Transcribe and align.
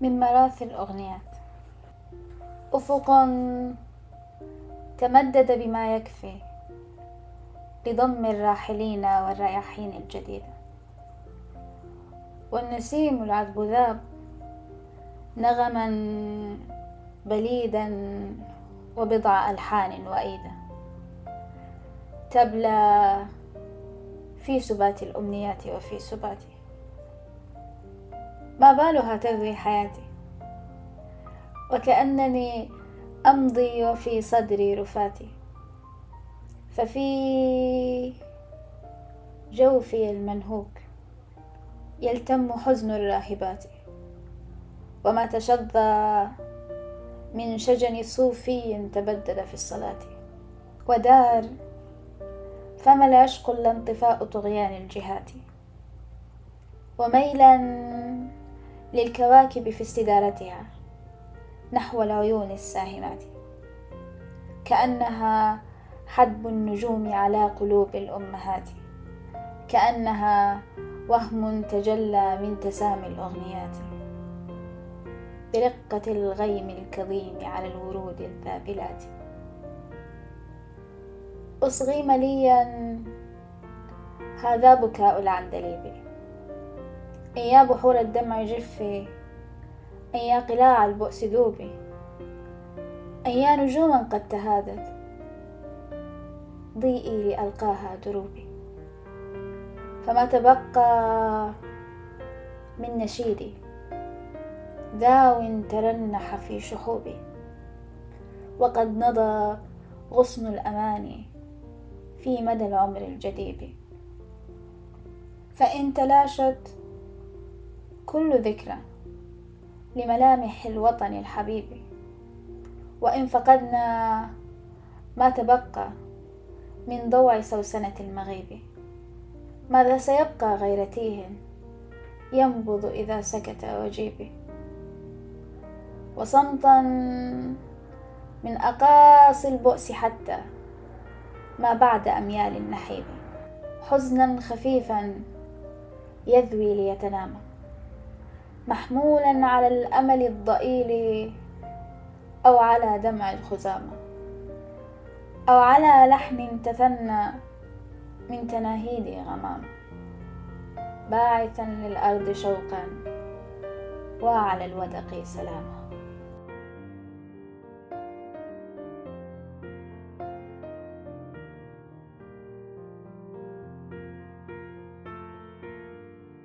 من 0.00 0.20
مراثي 0.20 0.64
الأغنيات. 0.64 1.20
أفق 2.72 3.06
تمدد 4.98 5.52
بما 5.52 5.96
يكفي 5.96 6.36
لضم 7.86 8.24
الراحلين 8.26 9.04
والرياحين 9.04 9.92
الجديدة 9.92 10.52
والنسيم 12.52 13.22
العذب 13.22 13.60
ذاب 13.60 14.00
نغما 15.36 15.86
بليدا 17.26 17.86
وبضع 18.96 19.50
ألحان 19.50 20.06
وأيدا. 20.06 20.52
تبلى 22.30 23.16
في 24.42 24.60
سبات 24.60 25.02
الأمنيات 25.02 25.66
وفي 25.66 25.98
سباتي 25.98 26.55
ما 28.60 28.72
بالها 28.72 29.16
تروي 29.16 29.54
حياتي. 29.54 30.02
وكأنني 31.72 32.68
أمضي 33.26 33.84
وفي 33.84 34.22
صدري 34.22 34.74
رفاتي. 34.74 35.28
ففي 36.70 38.12
جوفي 39.52 40.10
المنهوك 40.10 40.70
يلتم 42.00 42.52
حزن 42.52 42.90
الراهبات. 42.90 43.64
وما 45.04 45.26
تشظى 45.26 46.26
من 47.34 47.58
شجن 47.58 48.02
صوفي 48.02 48.88
تبدد 48.92 49.44
في 49.44 49.54
الصلاة. 49.54 49.98
ودار 50.88 51.44
فما 52.78 53.06
العشق 53.06 53.50
إلا 53.50 53.70
انطفاء 53.70 54.24
طغيان 54.24 54.82
الجهات. 54.82 55.30
وميلا 56.98 57.56
للكواكب 58.94 59.70
في 59.70 59.80
استدارتها 59.80 60.66
نحو 61.72 62.02
العيون 62.02 62.50
الساهمات. 62.50 63.22
كأنها 64.64 65.62
حدب 66.06 66.46
النجوم 66.46 67.12
على 67.12 67.44
قلوب 67.44 67.96
الأمهات. 67.96 68.68
كأنها 69.68 70.62
وهم 71.08 71.62
تجلى 71.62 72.36
من 72.36 72.60
تسامي 72.60 73.06
الأغنيات. 73.06 73.76
برقة 75.54 76.12
الغيم 76.12 76.70
الكظيم 76.70 77.38
على 77.42 77.66
الورود 77.66 78.20
الذابلات. 78.20 79.02
أصغي 81.62 82.02
مليا 82.02 82.62
هذا 84.44 84.74
بكاء 84.74 85.20
العندليب. 85.20 86.05
إن 87.36 87.42
يا 87.42 87.64
بحور 87.64 88.00
الدمع 88.00 88.42
جفي 88.42 89.06
إن 90.14 90.18
يا 90.18 90.40
قلاع 90.40 90.84
البؤس 90.84 91.24
ذوبي. 91.24 91.70
إن 93.26 93.30
يا 93.30 93.56
نجوما 93.56 94.08
قد 94.12 94.28
تهادت 94.28 94.92
ضيئي 96.78 97.28
لألقاها 97.28 97.96
دروبي. 98.04 98.46
فما 100.06 100.24
تبقى 100.24 101.50
من 102.78 102.98
نشيدي 102.98 103.54
ذاو 104.96 105.62
ترنح 105.68 106.36
في 106.36 106.60
شحوبي. 106.60 107.16
وقد 108.58 108.98
نضى 108.98 109.58
غصن 110.12 110.46
الأماني 110.46 111.24
في 112.18 112.42
مدى 112.42 112.66
العمر 112.66 113.00
الجديد. 113.00 113.76
فإن 115.54 115.94
تلاشت 115.94 116.75
كل 118.06 118.40
ذكرى 118.40 118.76
لملامح 119.96 120.66
الوطن 120.66 121.12
الحبيب. 121.18 121.64
وإن 123.00 123.26
فقدنا 123.26 124.28
ما 125.16 125.30
تبقى 125.30 125.88
من 126.88 127.10
ضوع 127.10 127.40
سوسنة 127.40 127.94
المغيب. 128.00 128.60
ماذا 129.70 129.98
سيبقى 129.98 130.54
غير 130.56 130.84
تيه 130.84 131.24
ينبض 132.32 132.84
إذا 132.84 133.20
سكت 133.20 133.64
وجيبي 133.64 134.30
وصمتا 136.16 136.80
من 138.44 138.56
أقاصي 138.56 139.48
البؤس 139.48 139.92
حتى 139.92 140.38
ما 141.58 141.72
بعد 141.72 142.08
أميال 142.08 142.56
النحيب. 142.56 143.04
حزنا 143.82 144.40
خفيفا 144.40 145.14
يذوي 146.26 146.74
ليتنام 146.74 147.34
محمولا 148.68 149.46
على 149.46 149.68
الأمل 149.68 150.26
الضئيل 150.26 151.32
أو 152.46 152.58
على 152.58 152.98
دمع 152.98 153.32
الخزامة. 153.32 153.92
أو 155.48 155.58
على 155.58 156.10
لحن 156.10 156.62
تثنى 156.62 157.22
من 158.30 158.46
تناهيد 158.46 159.26
غمام. 159.26 159.62
باعثا 161.10 161.62
للأرض 161.62 162.32
شوقا 162.32 162.84
وعلى 164.22 164.64
الودق 164.64 165.24
سلاما. 165.24 165.85